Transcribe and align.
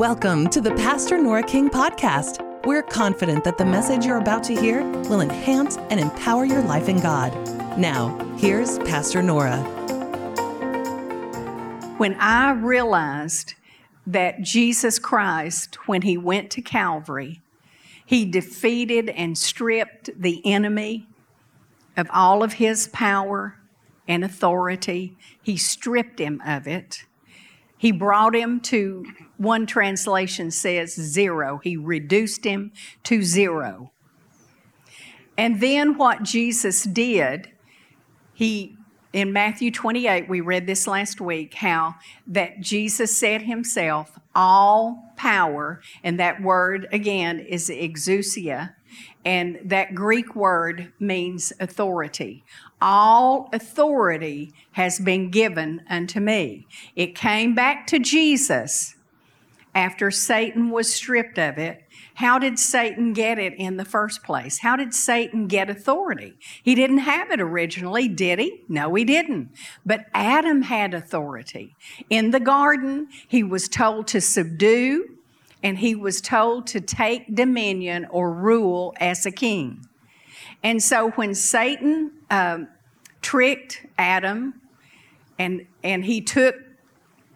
Welcome 0.00 0.48
to 0.48 0.62
the 0.62 0.74
Pastor 0.76 1.18
Nora 1.18 1.42
King 1.42 1.68
podcast. 1.68 2.40
We're 2.64 2.82
confident 2.82 3.44
that 3.44 3.58
the 3.58 3.66
message 3.66 4.06
you're 4.06 4.16
about 4.16 4.42
to 4.44 4.58
hear 4.58 4.82
will 4.82 5.20
enhance 5.20 5.76
and 5.76 6.00
empower 6.00 6.46
your 6.46 6.62
life 6.62 6.88
in 6.88 7.00
God. 7.00 7.34
Now, 7.78 8.18
here's 8.38 8.78
Pastor 8.78 9.22
Nora. 9.22 9.58
When 11.98 12.14
I 12.14 12.52
realized 12.52 13.56
that 14.06 14.40
Jesus 14.40 14.98
Christ, 14.98 15.86
when 15.86 16.00
he 16.00 16.16
went 16.16 16.50
to 16.52 16.62
Calvary, 16.62 17.42
he 18.06 18.24
defeated 18.24 19.10
and 19.10 19.36
stripped 19.36 20.08
the 20.18 20.40
enemy 20.46 21.08
of 21.98 22.08
all 22.10 22.42
of 22.42 22.54
his 22.54 22.88
power 22.88 23.58
and 24.08 24.24
authority, 24.24 25.18
he 25.42 25.58
stripped 25.58 26.18
him 26.18 26.40
of 26.46 26.66
it. 26.66 27.04
He 27.80 27.92
brought 27.92 28.34
him 28.34 28.60
to, 28.60 29.06
one 29.38 29.64
translation 29.64 30.50
says 30.50 30.92
zero. 30.94 31.62
He 31.64 31.78
reduced 31.78 32.44
him 32.44 32.72
to 33.04 33.22
zero. 33.22 33.92
And 35.38 35.62
then 35.62 35.96
what 35.96 36.22
Jesus 36.22 36.84
did, 36.84 37.52
he, 38.34 38.76
in 39.14 39.32
Matthew 39.32 39.70
28, 39.70 40.28
we 40.28 40.42
read 40.42 40.66
this 40.66 40.86
last 40.86 41.22
week, 41.22 41.54
how 41.54 41.94
that 42.26 42.60
Jesus 42.60 43.16
said 43.16 43.40
himself, 43.40 44.18
all 44.34 45.14
power, 45.16 45.80
and 46.04 46.20
that 46.20 46.42
word 46.42 46.86
again 46.92 47.38
is 47.38 47.70
exousia, 47.70 48.74
and 49.24 49.58
that 49.64 49.94
Greek 49.94 50.34
word 50.34 50.92
means 50.98 51.52
authority. 51.60 52.44
All 52.80 53.48
authority 53.52 54.52
has 54.72 54.98
been 54.98 55.30
given 55.30 55.82
unto 55.88 56.20
me. 56.20 56.66
It 56.96 57.14
came 57.14 57.54
back 57.54 57.86
to 57.88 57.98
Jesus 57.98 58.94
after 59.74 60.10
Satan 60.10 60.70
was 60.70 60.92
stripped 60.92 61.38
of 61.38 61.58
it. 61.58 61.84
How 62.14 62.38
did 62.38 62.58
Satan 62.58 63.12
get 63.12 63.38
it 63.38 63.54
in 63.54 63.76
the 63.76 63.84
first 63.84 64.22
place? 64.22 64.58
How 64.58 64.76
did 64.76 64.92
Satan 64.92 65.46
get 65.46 65.70
authority? 65.70 66.34
He 66.62 66.74
didn't 66.74 66.98
have 66.98 67.30
it 67.30 67.40
originally, 67.40 68.08
did 68.08 68.38
he? 68.38 68.62
No, 68.68 68.94
he 68.94 69.04
didn't. 69.04 69.50
But 69.86 70.06
Adam 70.12 70.62
had 70.62 70.92
authority. 70.92 71.76
In 72.10 72.30
the 72.30 72.40
garden, 72.40 73.08
he 73.28 73.42
was 73.42 73.68
told 73.68 74.06
to 74.08 74.20
subdue 74.20 75.19
and 75.62 75.78
he 75.78 75.94
was 75.94 76.20
told 76.20 76.66
to 76.68 76.80
take 76.80 77.34
dominion 77.34 78.06
or 78.10 78.32
rule 78.32 78.94
as 78.98 79.26
a 79.26 79.30
king. 79.30 79.86
And 80.62 80.82
so 80.82 81.10
when 81.12 81.34
Satan 81.34 82.12
um, 82.30 82.68
tricked 83.22 83.86
Adam 83.98 84.54
and, 85.38 85.66
and 85.82 86.04
he 86.04 86.20
took 86.20 86.56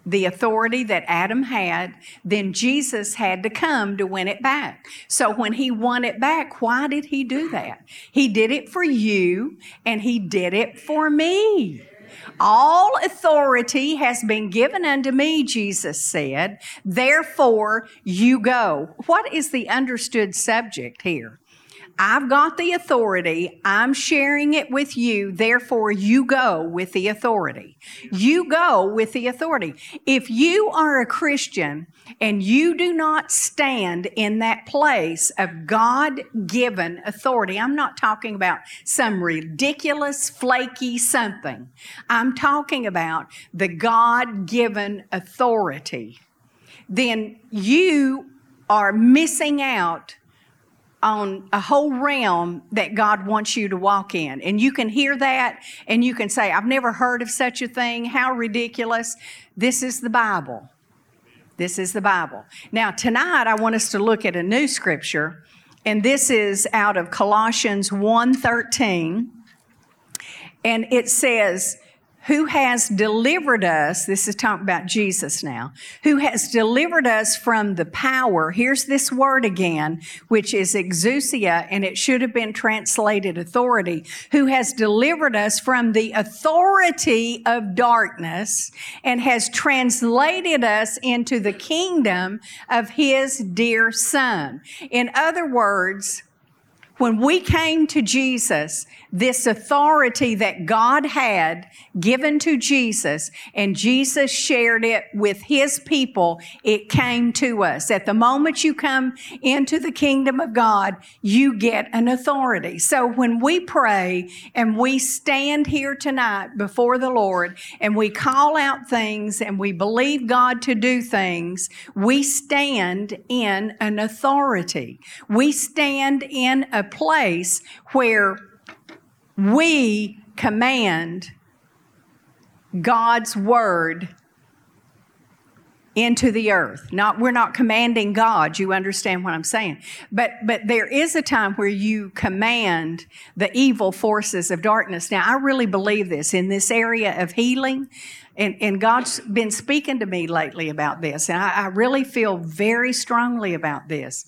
the 0.07 0.27
authority 0.27 0.85
that 0.85 1.05
Adam 1.07 1.45
had, 1.45 1.95
then 2.25 2.53
Jesus 2.53 3.15
had 3.15 3.43
to 3.43 3.51
come 3.51 3.97
to 3.97 4.07
win 4.07 4.29
it 4.29 4.43
back. 4.43 4.87
So 5.09 5.33
when 5.33 5.55
he 5.55 5.71
won 5.71 6.05
it 6.05 6.21
back, 6.21 6.61
why 6.61 6.89
did 6.89 7.07
he 7.07 7.25
do 7.25 7.49
that? 7.51 7.83
He 8.11 8.29
did 8.29 8.51
it 8.51 8.69
for 8.69 8.85
you 8.85 9.57
and 9.87 10.03
he 10.03 10.19
did 10.19 10.53
it 10.53 10.79
for 10.79 11.09
me. 11.09 11.83
All 12.41 12.91
authority 13.05 13.97
has 13.97 14.23
been 14.25 14.51
given 14.51 14.85
unto 14.85 15.13
me, 15.13 15.45
Jesus 15.45 16.05
said. 16.05 16.59
Therefore, 16.85 17.87
you 18.03 18.41
go. 18.41 18.95
What 19.07 19.33
is 19.33 19.51
the 19.51 19.69
understood 19.69 20.35
subject 20.35 21.03
here? 21.03 21.41
I've 21.99 22.29
got 22.29 22.57
the 22.57 22.73
authority. 22.73 23.61
I'm 23.65 23.95
sharing 23.95 24.55
it 24.55 24.71
with 24.71 24.97
you. 24.97 25.31
Therefore, 25.31 25.93
you 25.93 26.25
go 26.25 26.63
with 26.63 26.93
the 26.93 27.09
authority. 27.09 27.77
You 28.11 28.49
go 28.49 28.85
with 28.85 29.13
the 29.13 29.29
authority. 29.29 29.75
If 30.05 30.29
you 30.29 30.71
are 30.71 31.01
a 31.01 31.07
Christian 31.07 31.87
and 32.21 32.43
you 32.43 32.77
do 32.77 32.93
not 32.93 33.31
stand 33.31 34.07
in 34.17 34.41
that 34.41 34.67
place 34.67 35.31
of 35.39 35.67
God 35.67 36.21
given 36.47 37.01
authority, 37.07 37.59
I'm 37.59 37.77
not 37.77 37.97
talking 37.97 38.35
about 38.35 38.61
some 38.85 39.23
ridiculous, 39.23 40.29
flaky 40.29 40.99
something. 40.99 41.71
I'm 42.11 42.35
talking 42.35 42.87
about 42.87 43.27
the 43.53 43.69
God 43.69 44.47
given 44.47 45.05
authority. 45.13 46.19
Then 46.89 47.39
you 47.51 48.31
are 48.69 48.93
missing 48.93 49.63
out 49.63 50.17
on 51.05 51.47
a 51.53 51.61
whole 51.61 51.93
realm 51.93 52.63
that 52.73 52.95
God 52.95 53.27
wants 53.27 53.57
you 53.57 53.69
to 53.69 53.77
walk 53.77 54.15
in. 54.15 54.41
And 54.41 54.59
you 54.59 54.73
can 54.73 54.89
hear 54.89 55.17
that 55.19 55.63
and 55.87 56.03
you 56.03 56.15
can 56.15 56.31
say, 56.31 56.51
I've 56.51 56.65
never 56.65 56.93
heard 56.93 57.21
of 57.21 57.31
such 57.31 57.61
a 57.61 57.69
thing. 57.69 58.07
How 58.07 58.33
ridiculous. 58.33 59.15
This 59.55 59.83
is 59.83 60.01
the 60.01 60.09
Bible. 60.09 60.71
This 61.59 61.79
is 61.79 61.93
the 61.93 62.01
Bible. 62.01 62.45
Now, 62.73 62.91
tonight 62.91 63.47
I 63.47 63.55
want 63.55 63.75
us 63.75 63.91
to 63.91 63.99
look 63.99 64.25
at 64.25 64.35
a 64.35 64.43
new 64.43 64.67
scripture, 64.67 65.45
and 65.85 66.03
this 66.03 66.31
is 66.31 66.67
out 66.73 66.97
of 66.97 67.11
Colossians 67.11 67.91
1:13. 67.91 69.29
And 70.65 70.87
it 70.91 71.11
says, 71.11 71.77
who 72.27 72.47
has 72.47 72.89
delivered 72.89 73.65
us, 73.65 74.07
this 74.07 74.27
is 74.27 74.35
talking 74.35 74.63
about 74.63 74.87
Jesus 74.87 75.43
now, 75.43 75.73
who 76.03 76.17
has 76.17 76.49
delivered 76.49 77.07
us 77.07 77.37
from 77.37 77.75
the 77.75 77.85
power, 77.85 78.51
here's 78.51 78.87
this 78.87 79.13
word 79.13 79.45
again, 79.45 80.01
which 80.29 80.55
is 80.55 80.75
exousia, 80.75 81.67
and 81.71 81.85
it 81.85 81.99
should 81.99 82.23
have 82.23 82.33
been 82.33 82.53
translated 82.53 83.37
authority, 83.37 84.05
who 84.33 84.47
has 84.47 84.73
delivered 84.73 85.37
us 85.37 85.61
from 85.61 85.93
the 85.93 86.13
authority 86.13 87.43
of 87.47 87.75
darkness 87.75 88.71
and 89.03 89.21
has 89.21 89.49
translated 89.51 90.65
us 90.65 90.99
into 91.03 91.39
the 91.41 91.53
kingdom 91.53 92.41
of 92.71 92.91
his 92.91 93.39
dear 93.39 93.93
son. 93.93 94.63
In 94.91 95.11
other 95.15 95.47
words, 95.47 96.23
when 96.99 97.19
we 97.19 97.41
came 97.41 97.89
to 97.89 98.03
Jesus, 98.03 98.87
this 99.15 99.47
authority 99.47 100.35
that 100.35 100.67
God 100.67 101.07
had 101.07 101.69
given 102.01 102.41
to 102.41 102.59
Jesus, 102.59 103.31
and 103.55 103.77
Jesus 103.77 104.29
shared 104.29 104.85
it 104.85 105.05
with 105.15 105.41
his 105.43 105.79
people, 105.79 106.41
it 106.65 106.89
came 106.89 107.33
to 107.35 107.63
us. 107.63 107.93
At 107.93 108.07
the 108.07 108.13
moment 108.13 108.65
you 108.65 108.75
come 108.75 109.15
into 109.41 109.79
the 109.79 109.93
kingdom 109.93 110.41
of 110.41 110.53
God, 110.53 110.97
you 111.23 111.57
get 111.57 111.89
an 111.93 112.09
authority. 112.09 112.81
So 112.81 113.07
when 113.07 113.39
we 113.39 113.61
pray 113.61 114.29
and 114.53 114.77
we 114.77 114.99
stand 114.99 115.69
here 115.69 115.95
tonight 115.95 116.59
before 116.59 116.99
the 116.99 117.11
Lord 117.11 117.57
and 117.81 117.95
we 117.95 118.11
call 118.11 118.57
out 118.57 118.91
things 118.91 119.41
and 119.41 119.61
we 119.61 119.71
believe 119.71 120.27
God 120.27 120.61
to 120.63 120.75
do 120.75 121.01
things, 121.01 121.71
we 121.95 122.25
stand 122.25 123.17
in 123.29 123.77
an 123.79 124.01
authority. 124.01 124.99
We 125.29 125.53
stand 125.53 126.25
in 126.29 126.67
a 126.73 126.83
place 126.83 127.63
where 127.93 128.39
we 129.37 130.19
command 130.37 131.31
God's 132.81 133.37
word 133.37 134.15
into 135.95 136.33
the 136.33 136.51
earth. 136.51 136.93
Not 136.93 137.21
we're 137.21 137.31
not 137.31 137.55
commanding 137.55 138.13
God, 138.13 138.59
you 138.59 138.73
understand 138.73 139.23
what 139.23 139.33
I'm 139.33 139.45
saying. 139.45 139.81
But 140.11 140.31
but 140.45 140.63
there 140.67 140.87
is 140.87 141.15
a 141.15 141.23
time 141.23 141.55
where 141.55 141.69
you 141.69 142.11
command 142.11 143.07
the 143.37 143.51
evil 143.57 143.93
forces 143.93 144.51
of 144.51 144.61
darkness. 144.61 145.11
Now 145.11 145.23
I 145.25 145.35
really 145.35 145.67
believe 145.67 146.09
this 146.09 146.35
in 146.35 146.49
this 146.49 146.71
area 146.71 147.21
of 147.23 147.33
healing. 147.33 147.89
And, 148.37 148.57
and 148.61 148.81
God's 148.81 149.21
been 149.21 149.53
speaking 149.53 150.01
to 150.01 150.07
me 150.07 150.27
lately 150.27 150.69
about 150.69 151.01
this, 151.01 151.31
and 151.31 151.41
I, 151.41 151.51
I 151.51 151.67
really 151.67 152.03
feel 152.03 152.37
very 152.37 152.93
strongly 152.93 153.55
about 153.55 153.87
this. 153.89 154.27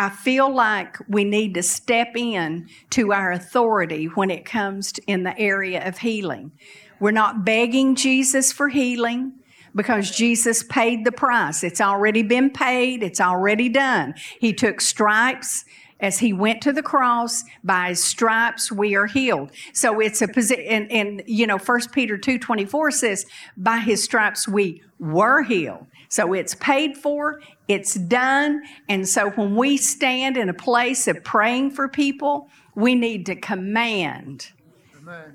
I 0.00 0.08
feel 0.08 0.50
like 0.50 0.96
we 1.10 1.24
need 1.24 1.52
to 1.56 1.62
step 1.62 2.16
in 2.16 2.70
to 2.88 3.12
our 3.12 3.32
authority 3.32 4.06
when 4.06 4.30
it 4.30 4.46
comes 4.46 4.92
to, 4.92 5.02
in 5.06 5.24
the 5.24 5.38
area 5.38 5.86
of 5.86 5.98
healing. 5.98 6.52
We're 7.00 7.10
not 7.10 7.44
begging 7.44 7.96
Jesus 7.96 8.50
for 8.50 8.70
healing 8.70 9.34
because 9.74 10.10
Jesus 10.10 10.62
paid 10.62 11.04
the 11.04 11.12
price. 11.12 11.62
It's 11.62 11.82
already 11.82 12.22
been 12.22 12.48
paid, 12.48 13.02
it's 13.02 13.20
already 13.20 13.68
done. 13.68 14.14
He 14.40 14.54
took 14.54 14.80
stripes 14.80 15.66
as 16.00 16.18
he 16.18 16.32
went 16.32 16.62
to 16.62 16.72
the 16.72 16.82
cross 16.82 17.44
by 17.62 17.88
his 17.88 18.02
stripes 18.02 18.72
we 18.72 18.96
are 18.96 19.04
healed 19.04 19.50
so 19.74 20.00
it's 20.00 20.22
a 20.22 20.28
position 20.28 20.64
and, 20.64 20.90
and 20.90 21.22
you 21.26 21.46
know 21.46 21.58
First 21.58 21.92
peter 21.92 22.16
2.24 22.16 22.92
says 22.94 23.26
by 23.54 23.80
his 23.80 24.02
stripes 24.02 24.48
we 24.48 24.82
were 24.98 25.42
healed 25.42 25.86
so 26.10 26.32
it's 26.32 26.56
paid 26.56 26.96
for, 26.96 27.40
it's 27.68 27.94
done. 27.94 28.62
And 28.88 29.08
so 29.08 29.30
when 29.30 29.54
we 29.54 29.76
stand 29.76 30.36
in 30.36 30.48
a 30.48 30.54
place 30.54 31.06
of 31.06 31.22
praying 31.22 31.70
for 31.70 31.88
people, 31.88 32.48
we 32.74 32.96
need 32.96 33.26
to 33.26 33.36
command 33.36 34.50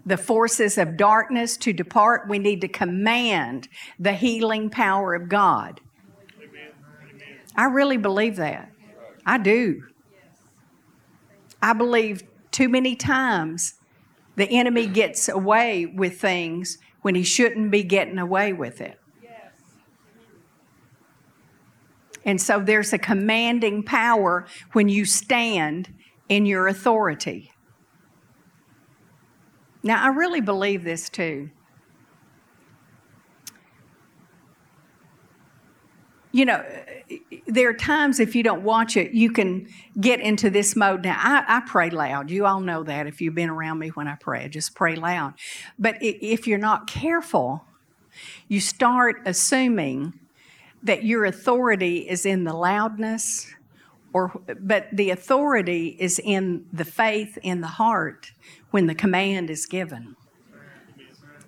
the 0.05 0.17
forces 0.17 0.77
of 0.77 0.97
darkness 0.97 1.55
to 1.57 1.71
depart. 1.71 2.29
We 2.29 2.39
need 2.39 2.59
to 2.61 2.67
command 2.67 3.69
the 3.99 4.11
healing 4.13 4.69
power 4.69 5.15
of 5.15 5.29
God. 5.29 5.79
Amen. 6.43 6.71
I 7.55 7.65
really 7.65 7.97
believe 7.97 8.35
that. 8.35 8.69
I 9.25 9.37
do. 9.37 9.81
I 11.61 11.71
believe 11.71 12.21
too 12.51 12.67
many 12.67 12.97
times 12.97 13.75
the 14.35 14.49
enemy 14.49 14.87
gets 14.87 15.29
away 15.29 15.85
with 15.85 16.19
things 16.19 16.79
when 17.01 17.15
he 17.15 17.23
shouldn't 17.23 17.71
be 17.71 17.83
getting 17.83 18.17
away 18.17 18.51
with 18.51 18.81
it. 18.81 18.99
And 22.25 22.41
so 22.41 22.59
there's 22.59 22.91
a 22.91 22.97
commanding 22.97 23.83
power 23.83 24.47
when 24.73 24.89
you 24.89 25.05
stand 25.05 25.93
in 26.27 26.47
your 26.47 26.67
authority. 26.67 27.51
Now, 29.83 30.03
I 30.03 30.07
really 30.07 30.41
believe 30.41 30.83
this 30.83 31.09
too. 31.09 31.51
You 36.31 36.45
know, 36.45 36.65
there 37.47 37.69
are 37.69 37.73
times 37.73 38.19
if 38.19 38.35
you 38.35 38.43
don't 38.43 38.63
watch 38.63 38.97
it, 38.97 39.11
you 39.11 39.31
can 39.31 39.67
get 40.01 40.19
into 40.19 40.49
this 40.49 40.75
mode. 40.75 41.03
Now, 41.03 41.17
I, 41.17 41.45
I, 41.47 41.61
pray 41.61 41.91
loud. 41.91 42.29
You 42.29 42.45
all 42.45 42.59
know 42.59 42.83
that 42.83 43.07
if 43.07 43.21
you've 43.21 43.35
been 43.35 43.49
around 43.49 43.79
me 43.79 43.89
when 43.89 44.07
I 44.07 44.15
pray, 44.15 44.43
I 44.43 44.47
just 44.47 44.75
pray 44.75 44.95
loud. 44.95 45.35
But 45.79 45.97
if 46.01 46.45
you're 46.47 46.57
not 46.57 46.87
careful, 46.87 47.63
you 48.49 48.59
start 48.59 49.21
assuming 49.25 50.19
that 50.85 51.03
your 51.03 51.25
authority 51.25 52.07
is 52.07 52.25
in 52.25 52.43
the 52.43 52.53
loudness 52.53 53.53
or 54.13 54.31
but 54.61 54.87
the 54.93 55.09
authority 55.09 55.97
is 55.99 56.19
in 56.19 56.65
the 56.71 56.85
faith 56.85 57.37
in 57.43 57.59
the 57.59 57.67
heart 57.67 58.31
when 58.71 58.85
the 58.87 58.95
command 58.95 59.49
is 59.49 59.65
given. 59.65 60.15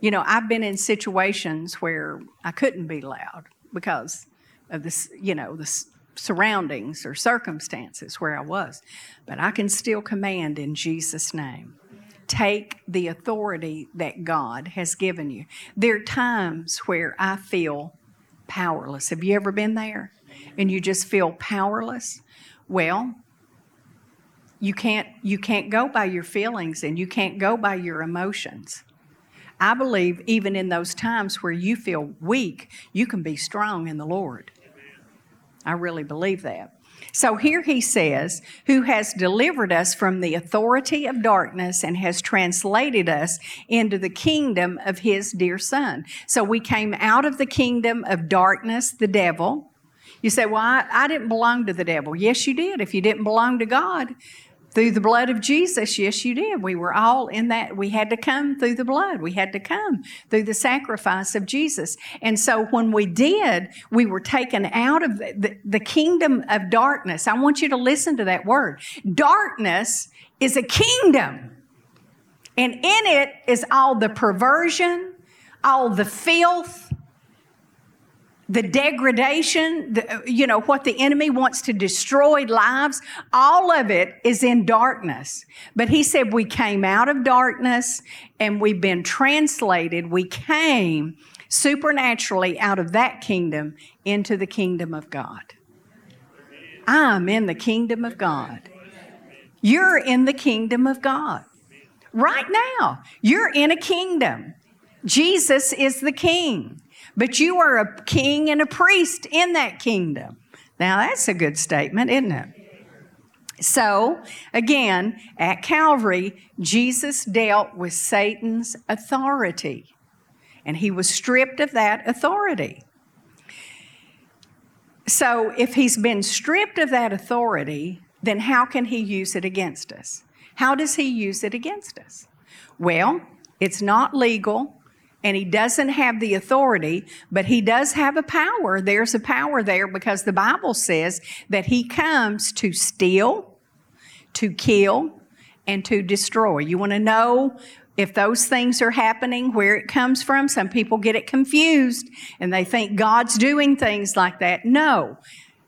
You 0.01 0.11
know, 0.11 0.23
I've 0.25 0.49
been 0.49 0.63
in 0.63 0.75
situations 0.75 1.75
where 1.75 2.19
I 2.43 2.51
couldn't 2.51 2.87
be 2.87 2.99
loud 2.99 3.45
because 3.73 4.25
of 4.69 4.83
this, 4.83 5.09
you 5.19 5.33
know, 5.33 5.55
the 5.55 5.85
surroundings 6.15 7.05
or 7.05 7.15
circumstances 7.15 8.15
where 8.15 8.37
I 8.37 8.41
was. 8.41 8.81
But 9.25 9.39
I 9.39 9.51
can 9.51 9.69
still 9.69 10.01
command 10.01 10.59
in 10.59 10.75
Jesus' 10.75 11.33
name. 11.33 11.75
Take 12.27 12.81
the 12.87 13.07
authority 13.07 13.87
that 13.95 14.25
God 14.25 14.69
has 14.69 14.93
given 14.95 15.29
you. 15.29 15.45
There 15.75 15.95
are 15.95 16.03
times 16.03 16.79
where 16.79 17.15
I 17.17 17.37
feel 17.37 17.93
powerless. 18.47 19.09
Have 19.09 19.23
you 19.23 19.35
ever 19.35 19.51
been 19.51 19.75
there? 19.75 20.11
And 20.57 20.71
you 20.71 20.79
just 20.79 21.05
feel 21.05 21.33
powerless? 21.33 22.21
Well, 22.67 23.15
you 24.59 24.73
can't 24.73 25.07
you 25.21 25.37
can't 25.37 25.69
go 25.69 25.87
by 25.87 26.05
your 26.05 26.23
feelings 26.23 26.83
and 26.83 26.97
you 26.97 27.07
can't 27.07 27.37
go 27.37 27.57
by 27.57 27.75
your 27.75 28.01
emotions. 28.01 28.83
I 29.59 29.73
believe 29.73 30.21
even 30.27 30.55
in 30.55 30.69
those 30.69 30.93
times 30.93 31.41
where 31.41 31.51
you 31.51 31.75
feel 31.75 32.13
weak, 32.21 32.69
you 32.93 33.07
can 33.07 33.23
be 33.23 33.35
strong 33.35 33.87
in 33.87 33.97
the 33.97 34.05
Lord. 34.05 34.51
I 35.65 35.71
really 35.71 36.03
believe 36.03 36.43
that. 36.43 36.76
So 37.11 37.35
here 37.35 37.63
he 37.63 37.81
says, 37.81 38.41
Who 38.67 38.83
has 38.83 39.13
delivered 39.13 39.71
us 39.71 39.95
from 39.95 40.21
the 40.21 40.35
authority 40.35 41.05
of 41.05 41.23
darkness 41.23 41.83
and 41.83 41.97
has 41.97 42.21
translated 42.21 43.09
us 43.09 43.39
into 43.67 43.97
the 43.97 44.09
kingdom 44.09 44.79
of 44.85 44.99
his 44.99 45.31
dear 45.31 45.57
Son. 45.57 46.05
So 46.27 46.43
we 46.43 46.59
came 46.59 46.93
out 46.99 47.25
of 47.25 47.37
the 47.37 47.45
kingdom 47.45 48.05
of 48.07 48.29
darkness, 48.29 48.91
the 48.91 49.07
devil. 49.07 49.71
You 50.21 50.29
say, 50.29 50.45
Well, 50.45 50.61
I, 50.61 50.85
I 50.91 51.07
didn't 51.07 51.29
belong 51.29 51.65
to 51.65 51.73
the 51.73 51.83
devil. 51.83 52.15
Yes, 52.15 52.45
you 52.47 52.53
did. 52.53 52.81
If 52.81 52.93
you 52.93 53.01
didn't 53.01 53.23
belong 53.23 53.59
to 53.59 53.65
God, 53.65 54.13
through 54.77 54.91
the 54.91 55.01
blood 55.01 55.27
of 55.31 55.41
Jesus, 55.41 55.97
yes, 55.97 56.23
you 56.23 56.35
did. 56.35 56.61
We 56.61 56.75
were 56.75 56.93
all 56.93 57.29
in 57.29 57.47
that. 57.47 57.75
We 57.75 57.89
had 57.89 58.11
to 58.11 58.15
come 58.15 58.59
through 58.59 58.75
the 58.75 58.85
blood. 58.85 59.23
We 59.23 59.31
had 59.31 59.51
to 59.53 59.59
come 59.59 60.03
through 60.29 60.43
the 60.43 60.53
sacrifice 60.53 61.33
of 61.33 61.47
Jesus. 61.47 61.97
And 62.21 62.39
so 62.39 62.65
when 62.65 62.91
we 62.91 63.07
did, 63.07 63.69
we 63.89 64.05
were 64.05 64.19
taken 64.19 64.67
out 64.67 65.01
of 65.01 65.17
the, 65.17 65.57
the, 65.65 65.79
kingdom 65.79 66.45
of 66.47 66.69
darkness. 66.69 67.27
I 67.27 67.33
want 67.33 67.59
you 67.59 67.69
to 67.69 67.75
listen 67.75 68.17
to 68.17 68.25
that 68.25 68.45
word. 68.45 68.79
Darkness 69.15 70.09
is 70.39 70.55
a 70.55 70.61
kingdom. 70.61 71.57
And 72.55 72.75
in 72.75 72.81
it 72.83 73.29
is 73.47 73.65
all 73.71 73.95
the 73.95 74.09
perversion, 74.09 75.15
all 75.63 75.89
the 75.89 76.05
filth, 76.05 76.86
the 78.49 78.63
degradation, 78.63 79.93
the, 79.93 80.23
you 80.25 80.47
know, 80.47 80.61
what 80.61 80.83
the 80.83 80.99
enemy 80.99 81.29
wants 81.29 81.61
to 81.63 81.73
destroy 81.73 82.43
lives, 82.43 83.01
all 83.33 83.71
of 83.71 83.91
it 83.91 84.15
is 84.23 84.43
in 84.43 84.65
darkness. 84.65 85.45
But 85.75 85.89
he 85.89 86.03
said 86.03 86.31
we 86.31 86.45
came 86.45 86.85
out 86.85 87.09
of 87.09 87.23
darkness 87.23 88.01
and 88.39 88.61
we've 88.61 88.79
been 88.79 89.03
translated. 89.03 90.09
We 90.09 90.23
came 90.23 91.17
supernaturally 91.49 92.59
out 92.59 92.79
of 92.79 92.93
that 92.93 93.21
kingdom 93.21 93.75
into 94.05 94.37
the 94.37 94.47
kingdom 94.47 94.93
of 94.93 95.09
God. 95.09 95.41
I'm 96.87 97.27
in 97.27 97.47
the 97.47 97.55
kingdom 97.55 98.05
of 98.05 98.17
God. 98.17 98.69
You're 99.61 99.97
in 99.97 100.23
the 100.23 100.33
kingdom 100.33 100.87
of 100.87 101.01
God. 101.01 101.43
Right 102.13 102.45
now, 102.79 103.03
you're 103.21 103.51
in 103.53 103.71
a 103.71 103.75
kingdom. 103.75 104.53
Jesus 105.03 105.73
is 105.73 105.99
the 105.99 106.13
king 106.13 106.81
but 107.17 107.39
you 107.39 107.57
are 107.57 107.79
a 107.79 108.01
king 108.03 108.49
and 108.49 108.61
a 108.61 108.65
priest 108.67 109.25
in 109.31 109.53
that 109.53 109.79
kingdom. 109.79 110.37
Now, 110.79 110.97
that's 110.97 111.27
a 111.27 111.33
good 111.33 111.57
statement, 111.57 112.11
isn't 112.11 112.31
it? 112.31 112.49
So, 113.59 114.21
again, 114.53 115.19
at 115.39 115.63
Calvary, 115.63 116.39
Jesus 116.59 117.25
dealt 117.25 117.75
with 117.75 117.93
Satan's 117.93 118.75
authority, 118.87 119.95
and 120.63 120.77
he 120.77 120.91
was 120.91 121.09
stripped 121.09 121.59
of 121.59 121.71
that 121.71 122.07
authority. 122.07 122.83
So, 125.07 125.53
if 125.57 125.73
he's 125.73 125.97
been 125.97 126.21
stripped 126.21 126.77
of 126.77 126.91
that 126.91 127.11
authority, 127.11 127.99
then 128.21 128.41
how 128.41 128.65
can 128.65 128.85
he 128.85 128.99
use 128.99 129.35
it 129.35 129.43
against 129.43 129.91
us? 129.91 130.23
How 130.55 130.75
does 130.75 130.95
he 130.95 131.07
use 131.07 131.43
it 131.43 131.55
against 131.55 131.97
us? 131.97 132.27
Well, 132.77 133.21
it's 133.59 133.81
not 133.81 134.13
legal 134.13 134.75
and 135.23 135.35
he 135.35 135.43
doesn't 135.43 135.89
have 135.89 136.19
the 136.19 136.35
authority, 136.35 137.05
but 137.31 137.45
he 137.45 137.61
does 137.61 137.93
have 137.93 138.17
a 138.17 138.23
power. 138.23 138.79
There's 138.81 139.15
a 139.15 139.19
power 139.19 139.63
there 139.63 139.87
because 139.87 140.23
the 140.23 140.33
Bible 140.33 140.73
says 140.73 141.21
that 141.49 141.65
he 141.65 141.87
comes 141.87 142.51
to 142.53 142.71
steal, 142.71 143.57
to 144.33 144.53
kill, 144.53 145.19
and 145.65 145.83
to 145.85 146.01
destroy. 146.01 146.59
You 146.59 146.77
want 146.77 146.91
to 146.91 146.99
know 146.99 147.57
if 147.97 148.13
those 148.13 148.45
things 148.45 148.81
are 148.81 148.91
happening, 148.91 149.53
where 149.53 149.75
it 149.75 149.87
comes 149.87 150.21
from? 150.21 150.47
Some 150.47 150.69
people 150.69 150.99
get 150.99 151.15
it 151.15 151.25
confused 151.25 152.07
and 152.39 152.53
they 152.53 152.63
think 152.63 152.95
God's 152.95 153.37
doing 153.37 153.75
things 153.75 154.15
like 154.15 154.39
that. 154.39 154.65
No. 154.65 155.17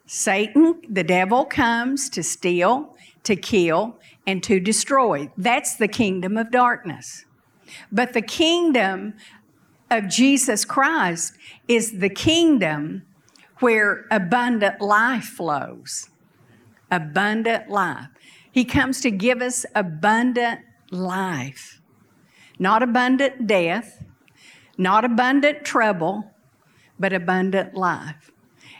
Satan, 0.05 0.81
the 0.87 1.03
devil, 1.03 1.45
comes 1.45 2.09
to 2.11 2.23
steal, 2.23 2.95
to 3.23 3.35
kill, 3.35 3.97
and 4.25 4.43
to 4.43 4.59
destroy. 4.59 5.31
That's 5.37 5.75
the 5.75 5.87
kingdom 5.87 6.37
of 6.37 6.51
darkness. 6.51 7.25
But 7.91 8.13
the 8.13 8.21
kingdom 8.21 9.15
of 9.91 10.07
Jesus 10.07 10.65
Christ 10.65 11.33
is 11.67 11.99
the 11.99 12.09
kingdom 12.09 13.03
where 13.59 14.05
abundant 14.11 14.81
life 14.81 15.25
flows. 15.25 16.09
Abundant 16.91 17.69
life. 17.69 18.07
He 18.51 18.65
comes 18.65 19.01
to 19.01 19.11
give 19.11 19.41
us 19.41 19.65
abundant 19.75 20.61
life, 20.91 21.81
not 22.57 22.81
abundant 22.81 23.45
death, 23.45 24.03
not 24.77 25.05
abundant 25.05 25.63
trouble, 25.63 26.31
but 26.97 27.13
abundant 27.13 27.75
life. 27.75 28.31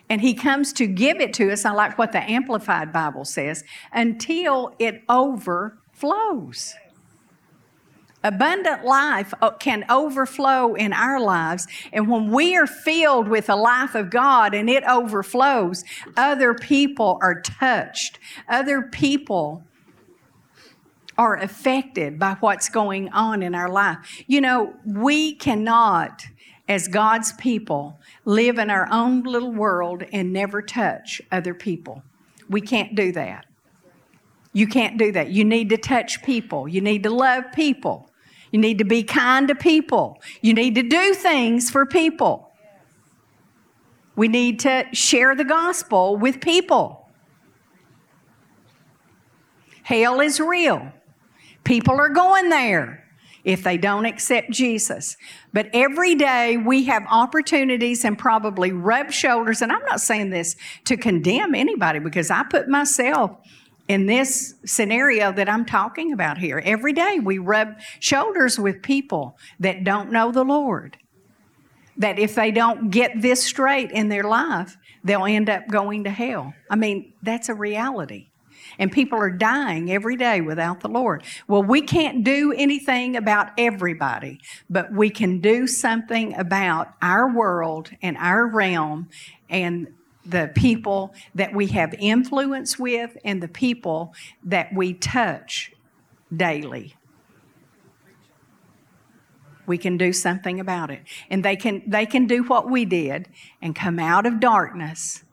And 0.10 0.22
He 0.22 0.34
comes 0.34 0.74
to 0.74 0.88
give 0.88 1.22
it 1.22 1.34
to 1.36 1.52
us, 1.52 1.66
I 1.66 1.72
like 1.72 1.98
what 1.98 2.12
the 2.12 2.30
Amplified 2.30 2.92
Bible 2.92 3.26
says, 3.26 3.64
until 3.94 4.76
it 4.80 5.04
overflows. 5.08 6.74
Abundant 8.24 8.84
life 8.84 9.34
uh, 9.42 9.52
can 9.52 9.86
overflow 9.90 10.74
in 10.74 10.92
our 10.92 11.22
lives. 11.22 11.68
And 11.94 12.10
when 12.10 12.32
we 12.32 12.58
are 12.58 12.68
filled 12.68 13.30
with 13.30 13.48
the 13.48 13.56
life 13.56 13.96
of 13.96 14.10
God 14.10 14.54
and 14.54 14.70
it 14.70 14.84
overflows, 14.84 15.84
other 16.18 16.54
people 16.54 17.18
are 17.22 17.40
touched. 17.40 18.20
Other 18.50 18.82
people 18.82 19.64
are 21.18 21.38
affected 21.38 22.20
by 22.20 22.36
what's 22.40 22.70
going 22.70 23.10
on 23.10 23.42
in 23.42 23.56
our 23.56 23.70
life. 23.70 24.24
You 24.28 24.42
know, 24.42 24.74
we 24.86 25.36
cannot, 25.36 26.26
as 26.68 26.88
God's 26.90 27.34
people, 27.34 28.00
live 28.26 28.58
in 28.58 28.70
our 28.70 28.88
own 28.92 29.24
little 29.24 29.52
world 29.52 30.04
and 30.12 30.34
never 30.34 30.62
touch 30.62 31.22
other 31.32 31.54
people. 31.54 32.04
We 32.50 32.62
can't 32.62 32.96
do 32.96 33.12
that. 33.14 33.46
You 34.52 34.68
can't 34.68 34.98
do 34.98 35.12
that. 35.12 35.30
You 35.30 35.46
need 35.46 35.70
to 35.70 35.78
touch 35.78 36.24
people. 36.24 36.68
You 36.68 36.82
need 36.82 37.04
to 37.04 37.10
love 37.10 37.46
people. 37.54 38.09
You 38.52 38.60
need 38.60 38.78
to 38.80 38.84
be 38.84 39.04
kind 39.04 39.48
to 39.48 39.56
people. 39.56 40.22
You 40.42 40.54
need 40.54 40.76
to 40.76 40.84
do 40.84 41.14
things 41.14 41.70
for 41.70 41.86
people. 41.86 42.52
We 44.16 44.28
need 44.28 44.60
to 44.62 44.86
share 44.92 45.36
the 45.36 45.46
gospel 45.46 46.18
with 46.18 46.42
people. 46.42 47.10
Hell 49.84 50.20
is 50.20 50.40
real. 50.40 50.92
People 51.64 52.00
are 52.00 52.10
going 52.10 52.50
there 52.50 53.06
if 53.44 53.64
they 53.64 53.78
don't 53.78 54.06
accept 54.06 54.52
Jesus. 54.52 55.16
But 55.54 55.70
every 55.74 56.16
day 56.16 56.58
we 56.58 56.84
have 56.86 57.04
opportunities 57.10 58.04
and 58.04 58.18
probably 58.18 58.72
rub 58.72 59.12
shoulders. 59.12 59.62
And 59.62 59.72
I'm 59.72 59.84
not 59.86 60.02
saying 60.02 60.30
this 60.30 60.56
to 60.86 60.98
condemn 60.98 61.56
anybody 61.56 62.00
because 62.00 62.30
I 62.30 62.44
put 62.44 62.68
myself 62.68 63.32
in 63.90 64.06
this 64.06 64.54
scenario 64.66 65.34
that 65.34 65.50
I'm 65.50 65.66
talking 65.66 66.14
about 66.14 66.38
here. 66.38 66.62
Every 66.64 66.94
day 66.94 67.20
we 67.20 67.40
rub 67.40 67.70
shoulders 68.00 68.58
with 68.58 68.82
people 68.82 69.38
that 69.60 69.84
don't 69.84 70.12
know 70.12 70.32
the 70.32 70.46
Lord. 70.46 70.98
that 72.00 72.18
if 72.18 72.34
they 72.34 72.50
don't 72.50 72.90
get 72.90 73.22
this 73.22 73.44
straight 73.44 73.92
in 73.92 74.10
their 74.10 74.24
life, 74.24 74.78
they'll 75.04 75.26
end 75.26 75.50
up 75.50 75.68
going 75.68 76.06
to 76.06 76.10
hell. 76.10 76.54
I 76.70 76.76
mean, 76.78 77.14
that's 77.22 77.50
a 77.50 77.54
reality. 77.54 78.28
And 78.78 78.92
people 78.92 79.20
are 79.20 79.30
dying 79.30 79.92
every 79.92 80.16
day 80.16 80.40
without 80.40 80.80
the 80.80 80.88
Lord. 80.88 81.24
Well, 81.48 81.64
we 81.64 81.82
can't 81.82 82.24
do 82.24 82.54
anything 82.56 83.18
about 83.18 83.52
everybody, 83.58 84.40
but 84.70 84.94
we 84.94 85.10
can 85.10 85.42
do 85.42 85.68
something 85.68 86.34
about 86.36 86.94
our 87.02 87.34
world 87.34 87.92
and 88.02 88.16
our 88.18 88.48
realm 88.48 89.10
and 89.50 89.88
the 90.30 90.52
people 90.56 91.14
that 91.36 91.54
we 91.54 91.68
have 91.68 91.94
influence 92.00 92.78
with 92.78 93.18
and 93.24 93.42
the 93.42 93.48
people 93.48 94.14
that 94.44 94.74
we 94.74 94.94
touch 94.94 95.72
daily. 96.36 96.96
We 99.66 99.78
can 99.78 99.98
do 99.98 100.14
something 100.14 100.60
about 100.60 100.90
it. 100.90 101.04
And 101.30 101.46
they 101.46 101.56
can 101.56 101.84
they 101.88 102.06
can 102.06 102.26
do 102.26 102.44
what 102.44 102.70
we 102.70 102.86
did 102.86 103.28
and 103.62 103.76
come 103.76 104.00
out 104.00 104.26
of 104.26 104.40
darkness 104.40 105.24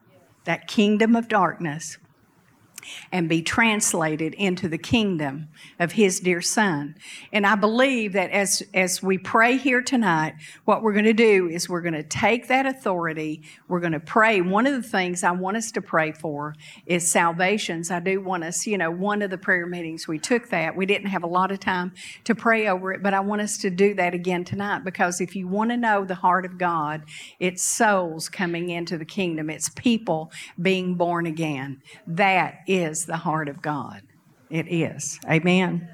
that 0.45 0.69
kingdom 0.69 1.15
of 1.17 1.29
darkness 1.29 1.99
and 3.13 3.29
be 3.29 3.43
translated 3.43 4.35
into 4.35 4.69
the 4.69 4.79
kingdom 4.79 5.49
of 5.79 5.93
his 5.93 6.21
dear 6.21 6.41
son. 6.41 6.97
And 7.33 7.47
I 7.47 7.55
believe 7.55 8.13
that 8.15 8.31
as, 8.31 8.63
as 8.75 9.03
we 9.03 9.19
pray 9.19 9.57
here 9.57 9.83
tonight, 9.83 10.35
what 10.65 10.83
we're 10.83 10.93
going 10.93 11.05
to 11.05 11.13
do 11.13 11.49
is 11.49 11.69
we're 11.69 11.81
going 11.81 11.95
to 11.95 12.03
take 12.03 12.49
that 12.49 12.67
authority, 12.67 13.43
we're 13.69 13.81
going 13.81 13.93
to 13.93 14.01
pray. 14.01 14.41
One 14.41 14.67
of 14.67 14.75
the 14.75 14.89
things 14.89 15.23
I 15.23 15.33
want 15.33 15.57
us 15.57 15.71
to 15.73 15.83
pray 15.83 16.13
for 16.13 16.55
is 16.87 17.11
salvations. 17.11 17.91
I 17.91 18.01
do 18.01 18.21
want 18.21 18.45
us, 18.45 18.67
you 18.67 18.79
know, 18.79 18.91
one 18.91 19.23
of 19.23 19.31
the 19.31 19.39
prayer 19.39 19.67
meetings 19.67 20.07
we 20.07 20.19
took 20.19 20.49
that. 20.51 20.77
We 20.77 20.87
didn't 20.87 21.09
have 21.09 21.23
a 21.23 21.29
lot 21.29 21.51
of 21.51 21.61
time 21.61 21.93
to 22.25 22.35
pray 22.35 22.69
over 22.69 22.93
it, 22.93 23.03
but 23.03 23.15
I 23.15 23.21
want 23.21 23.43
us 23.43 23.59
to 23.59 23.71
do 23.71 23.95
that 23.95 24.15
again 24.15 24.45
tonight 24.45 24.85
because 24.85 25.21
if 25.21 25.35
you 25.35 25.49
want 25.49 25.71
to 25.71 25.77
know 25.77 26.05
the 26.05 26.15
heart 26.15 26.45
of 26.45 26.59
God, 26.59 27.03
it's 27.41 27.63
souls 27.63 28.29
coming 28.29 28.71
into 28.71 28.99
the 28.99 29.05
kingdom, 29.05 29.51
it's 29.51 29.69
people 29.71 30.31
being 30.61 30.95
born 30.95 31.27
again. 31.27 31.83
That 32.07 32.61
is 32.67 32.76
is 32.77 33.07
the 33.07 33.17
heart 33.17 33.49
of 33.49 33.63
God. 33.63 34.03
It 34.51 34.67
is. 34.69 35.19
Amen. 35.29 35.89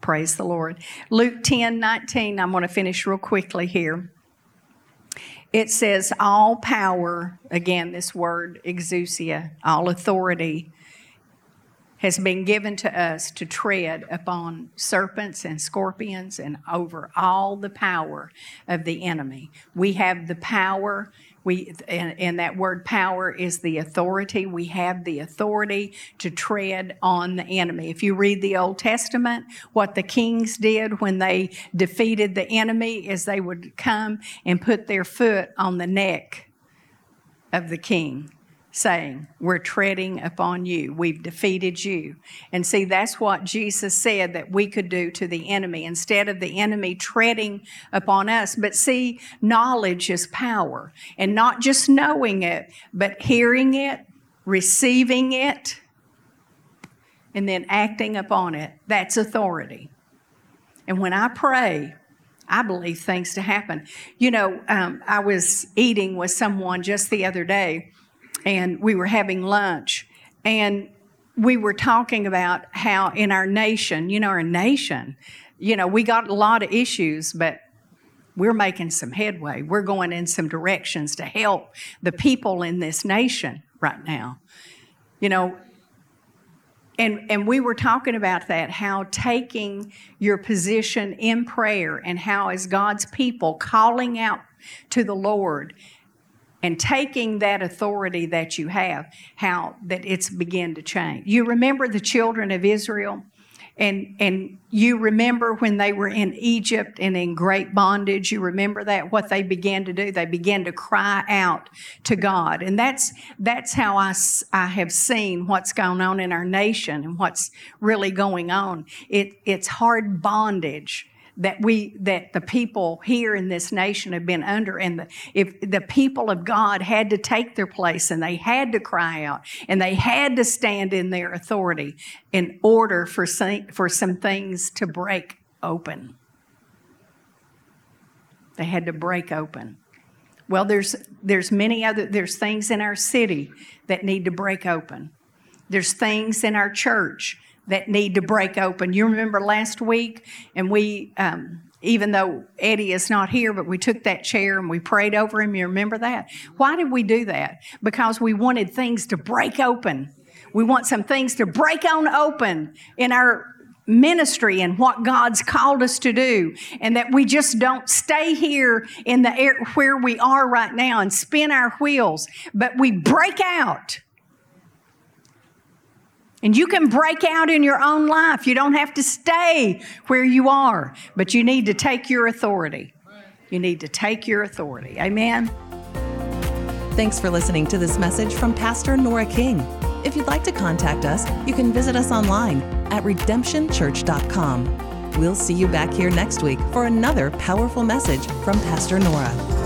Praise 0.00 0.36
the 0.36 0.44
Lord. 0.44 0.82
Luke 1.10 1.42
10 1.42 1.78
19, 1.78 2.40
I'm 2.40 2.52
going 2.52 2.62
to 2.62 2.68
finish 2.68 3.06
real 3.06 3.18
quickly 3.18 3.66
here. 3.66 4.12
It 5.52 5.70
says, 5.70 6.12
All 6.18 6.56
power, 6.56 7.38
again, 7.50 7.92
this 7.92 8.14
word 8.14 8.60
exousia, 8.64 9.50
all 9.64 9.88
authority 9.88 10.72
has 11.98 12.18
been 12.18 12.44
given 12.44 12.76
to 12.76 12.98
us 12.98 13.30
to 13.30 13.44
tread 13.44 14.04
upon 14.10 14.70
serpents 14.74 15.44
and 15.44 15.60
scorpions 15.60 16.38
and 16.38 16.56
over 16.70 17.10
all 17.14 17.56
the 17.56 17.68
power 17.68 18.30
of 18.66 18.84
the 18.84 19.04
enemy. 19.04 19.50
We 19.74 19.92
have 19.94 20.26
the 20.26 20.36
power 20.36 21.12
we, 21.44 21.74
and, 21.88 22.18
and, 22.20 22.38
that 22.38 22.56
word 22.56 22.84
power 22.84 23.32
is 23.32 23.60
the 23.60 23.78
authority. 23.78 24.46
We 24.46 24.66
have 24.66 25.04
the 25.04 25.20
authority 25.20 25.94
to 26.18 26.30
tread 26.30 26.98
on 27.02 27.36
the 27.36 27.44
enemy. 27.44 27.90
If 27.90 28.02
you 28.02 28.14
read 28.14 28.42
the 28.42 28.56
Old 28.56 28.78
Testament, 28.78 29.46
what 29.72 29.94
the 29.94 30.02
kings 30.02 30.58
did 30.58 31.00
when 31.00 31.18
they 31.18 31.50
defeated 31.74 32.34
the 32.34 32.46
enemy 32.50 33.08
is 33.08 33.24
they 33.24 33.40
would 33.40 33.76
come 33.76 34.18
and 34.44 34.60
put 34.60 34.86
their 34.86 35.04
foot 35.04 35.50
on 35.56 35.78
the 35.78 35.86
neck 35.86 36.50
of 37.52 37.68
the 37.68 37.78
king 37.78 38.30
saying, 38.72 39.26
We're 39.40 39.58
treading 39.58 40.20
upon 40.22 40.66
you. 40.66 40.94
We've 40.94 41.22
defeated 41.22 41.84
you. 41.84 42.16
And 42.52 42.66
see, 42.66 42.84
that's 42.84 43.18
what 43.18 43.44
Jesus 43.44 43.96
said 43.96 44.32
that 44.34 44.50
we 44.50 44.66
could 44.68 44.88
do 44.88 45.10
to 45.12 45.26
the 45.26 45.48
enemy 45.50 45.84
instead 45.84 46.28
of 46.28 46.40
the 46.40 46.58
enemy 46.58 46.94
treading 46.94 47.62
upon 47.92 48.28
us. 48.28 48.56
But 48.56 48.74
see, 48.74 49.20
knowledge 49.40 50.10
is 50.10 50.28
power. 50.28 50.92
And 51.18 51.34
not 51.34 51.60
just 51.60 51.88
knowing 51.88 52.42
it, 52.42 52.70
but 52.92 53.20
hearing 53.22 53.74
it, 53.74 54.06
receiving 54.44 55.32
it, 55.32 55.80
and 57.34 57.48
then 57.48 57.66
acting 57.68 58.16
upon 58.16 58.54
it. 58.54 58.72
That's 58.86 59.16
authority. 59.16 59.90
And 60.86 60.98
when 60.98 61.12
I 61.12 61.28
pray, 61.28 61.94
I 62.48 62.62
believe 62.62 63.00
things 63.00 63.34
to 63.34 63.42
happen. 63.42 63.86
You 64.18 64.32
know, 64.32 64.60
um, 64.68 65.02
I 65.06 65.20
was 65.20 65.68
eating 65.76 66.16
with 66.16 66.32
someone 66.32 66.82
just 66.82 67.10
the 67.10 67.24
other 67.24 67.44
day 67.44 67.92
and 68.44 68.80
we 68.80 68.94
were 68.94 69.06
having 69.06 69.42
lunch 69.42 70.06
and 70.44 70.88
we 71.36 71.56
were 71.56 71.72
talking 71.72 72.26
about 72.26 72.64
how 72.72 73.10
in 73.10 73.32
our 73.32 73.46
nation, 73.46 74.10
you 74.10 74.20
know, 74.20 74.28
our 74.28 74.42
nation, 74.42 75.16
you 75.58 75.76
know, 75.76 75.86
we 75.86 76.02
got 76.02 76.28
a 76.28 76.34
lot 76.34 76.62
of 76.62 76.72
issues, 76.72 77.32
but 77.32 77.60
we're 78.36 78.54
making 78.54 78.90
some 78.90 79.12
headway. 79.12 79.62
We're 79.62 79.82
going 79.82 80.12
in 80.12 80.26
some 80.26 80.48
directions 80.48 81.16
to 81.16 81.24
help 81.24 81.74
the 82.02 82.12
people 82.12 82.62
in 82.62 82.78
this 82.78 83.04
nation 83.04 83.62
right 83.80 84.02
now. 84.04 84.38
You 85.20 85.28
know, 85.28 85.56
and, 86.98 87.30
and 87.30 87.46
we 87.46 87.60
were 87.60 87.74
talking 87.74 88.14
about 88.14 88.48
that, 88.48 88.70
how 88.70 89.04
taking 89.10 89.92
your 90.18 90.36
position 90.36 91.14
in 91.14 91.44
prayer 91.46 91.96
and 91.96 92.18
how, 92.18 92.48
as 92.48 92.66
God's 92.66 93.06
people, 93.06 93.54
calling 93.54 94.18
out 94.18 94.40
to 94.90 95.04
the 95.04 95.14
Lord 95.14 95.72
and 96.62 96.78
taking 96.78 97.38
that 97.38 97.62
authority 97.62 98.26
that 98.26 98.58
you 98.58 98.68
have, 98.68 99.06
how 99.36 99.76
that 99.86 100.04
it's 100.04 100.30
begun 100.30 100.74
to 100.74 100.82
change. 100.82 101.26
You 101.26 101.44
remember 101.44 101.88
the 101.88 102.00
children 102.00 102.50
of 102.50 102.64
Israel? 102.64 103.22
And, 103.76 104.16
and 104.20 104.58
you 104.68 104.98
remember 104.98 105.54
when 105.54 105.78
they 105.78 105.94
were 105.94 106.08
in 106.08 106.34
Egypt 106.34 106.98
and 107.00 107.16
in 107.16 107.34
great 107.34 107.74
bondage, 107.74 108.30
you 108.30 108.40
remember 108.40 108.84
that, 108.84 109.10
what 109.10 109.30
they 109.30 109.42
began 109.42 109.86
to 109.86 109.94
do? 109.94 110.12
They 110.12 110.26
began 110.26 110.64
to 110.64 110.72
cry 110.72 111.24
out 111.28 111.70
to 112.04 112.14
God. 112.14 112.62
And 112.62 112.78
that's, 112.78 113.14
that's 113.38 113.72
how 113.72 113.96
I, 113.96 114.12
I 114.52 114.66
have 114.66 114.92
seen 114.92 115.46
what's 115.46 115.72
going 115.72 116.02
on 116.02 116.20
in 116.20 116.30
our 116.30 116.44
nation 116.44 117.04
and 117.04 117.18
what's 117.18 117.50
really 117.80 118.10
going 118.10 118.50
on. 118.50 118.84
It, 119.08 119.38
it's 119.46 119.66
hard 119.66 120.20
bondage 120.20 121.06
that 121.40 121.56
we 121.62 121.96
that 122.00 122.34
the 122.34 122.40
people 122.40 123.00
here 123.04 123.34
in 123.34 123.48
this 123.48 123.72
nation 123.72 124.12
have 124.12 124.26
been 124.26 124.42
under. 124.42 124.78
And 124.78 125.00
the, 125.00 125.08
if 125.34 125.58
the 125.62 125.80
people 125.80 126.30
of 126.30 126.44
God 126.44 126.82
had 126.82 127.10
to 127.10 127.18
take 127.18 127.56
their 127.56 127.66
place 127.66 128.10
and 128.10 128.22
they 128.22 128.36
had 128.36 128.72
to 128.72 128.80
cry 128.80 129.24
out 129.24 129.40
and 129.66 129.80
they 129.80 129.94
had 129.94 130.36
to 130.36 130.44
stand 130.44 130.92
in 130.92 131.08
their 131.10 131.32
authority 131.32 131.96
in 132.30 132.60
order 132.62 133.06
for 133.06 133.24
some, 133.24 133.66
for 133.72 133.88
some 133.88 134.18
things 134.18 134.70
to 134.72 134.86
break 134.86 135.38
open. 135.62 136.14
They 138.56 138.64
had 138.64 138.84
to 138.86 138.92
break 138.92 139.32
open. 139.32 139.78
Well 140.46 140.66
there's 140.66 140.94
there's 141.22 141.50
many 141.50 141.84
other 141.86 142.04
there's 142.04 142.36
things 142.36 142.70
in 142.70 142.82
our 142.82 142.96
city 142.96 143.50
that 143.86 144.04
need 144.04 144.26
to 144.26 144.30
break 144.30 144.66
open. 144.66 145.10
There's 145.70 145.94
things 145.94 146.44
in 146.44 146.54
our 146.54 146.68
church 146.68 147.38
that 147.68 147.88
need 147.88 148.14
to 148.16 148.22
break 148.22 148.58
open. 148.58 148.92
You 148.92 149.06
remember 149.06 149.40
last 149.40 149.80
week, 149.80 150.26
and 150.54 150.70
we, 150.70 151.12
um, 151.16 151.62
even 151.82 152.12
though 152.12 152.44
Eddie 152.58 152.92
is 152.92 153.08
not 153.10 153.30
here, 153.30 153.52
but 153.52 153.66
we 153.66 153.78
took 153.78 154.02
that 154.04 154.24
chair 154.24 154.58
and 154.58 154.68
we 154.68 154.80
prayed 154.80 155.14
over 155.14 155.40
him. 155.40 155.54
You 155.54 155.66
remember 155.68 155.98
that? 155.98 156.28
Why 156.56 156.76
did 156.76 156.90
we 156.90 157.02
do 157.02 157.24
that? 157.26 157.58
Because 157.82 158.20
we 158.20 158.34
wanted 158.34 158.72
things 158.72 159.06
to 159.08 159.16
break 159.16 159.58
open. 159.60 160.12
We 160.52 160.64
want 160.64 160.86
some 160.86 161.04
things 161.04 161.36
to 161.36 161.46
break 161.46 161.84
on 161.84 162.08
open 162.08 162.74
in 162.96 163.12
our 163.12 163.46
ministry 163.86 164.60
and 164.60 164.78
what 164.78 165.04
God's 165.04 165.42
called 165.42 165.82
us 165.82 165.98
to 166.00 166.12
do, 166.12 166.54
and 166.80 166.96
that 166.96 167.12
we 167.12 167.24
just 167.24 167.58
don't 167.58 167.88
stay 167.88 168.34
here 168.34 168.86
in 169.04 169.22
the 169.22 169.36
air 169.36 169.54
where 169.74 169.96
we 169.96 170.18
are 170.18 170.48
right 170.48 170.72
now 170.72 171.00
and 171.00 171.12
spin 171.12 171.50
our 171.50 171.70
wheels, 171.80 172.28
but 172.54 172.78
we 172.78 172.92
break 172.92 173.40
out 173.40 174.00
and 176.42 176.56
you 176.56 176.66
can 176.66 176.88
break 176.88 177.24
out 177.24 177.50
in 177.50 177.62
your 177.62 177.82
own 177.82 178.06
life. 178.06 178.46
You 178.46 178.54
don't 178.54 178.74
have 178.74 178.94
to 178.94 179.02
stay 179.02 179.82
where 180.06 180.24
you 180.24 180.48
are, 180.48 180.94
but 181.16 181.34
you 181.34 181.44
need 181.44 181.66
to 181.66 181.74
take 181.74 182.08
your 182.08 182.26
authority. 182.26 182.94
You 183.50 183.58
need 183.58 183.80
to 183.80 183.88
take 183.88 184.28
your 184.28 184.42
authority. 184.42 184.96
Amen. 184.98 185.50
Thanks 186.92 187.18
for 187.18 187.30
listening 187.30 187.66
to 187.68 187.78
this 187.78 187.98
message 187.98 188.32
from 188.32 188.54
Pastor 188.54 188.96
Nora 188.96 189.26
King. 189.26 189.60
If 190.04 190.16
you'd 190.16 190.26
like 190.26 190.44
to 190.44 190.52
contact 190.52 191.04
us, 191.04 191.28
you 191.46 191.54
can 191.54 191.72
visit 191.72 191.96
us 191.96 192.10
online 192.10 192.62
at 192.90 193.04
redemptionchurch.com. 193.04 195.12
We'll 195.18 195.34
see 195.34 195.54
you 195.54 195.68
back 195.68 195.92
here 195.92 196.10
next 196.10 196.42
week 196.42 196.60
for 196.72 196.86
another 196.86 197.30
powerful 197.32 197.82
message 197.82 198.26
from 198.44 198.58
Pastor 198.60 198.98
Nora. 198.98 199.59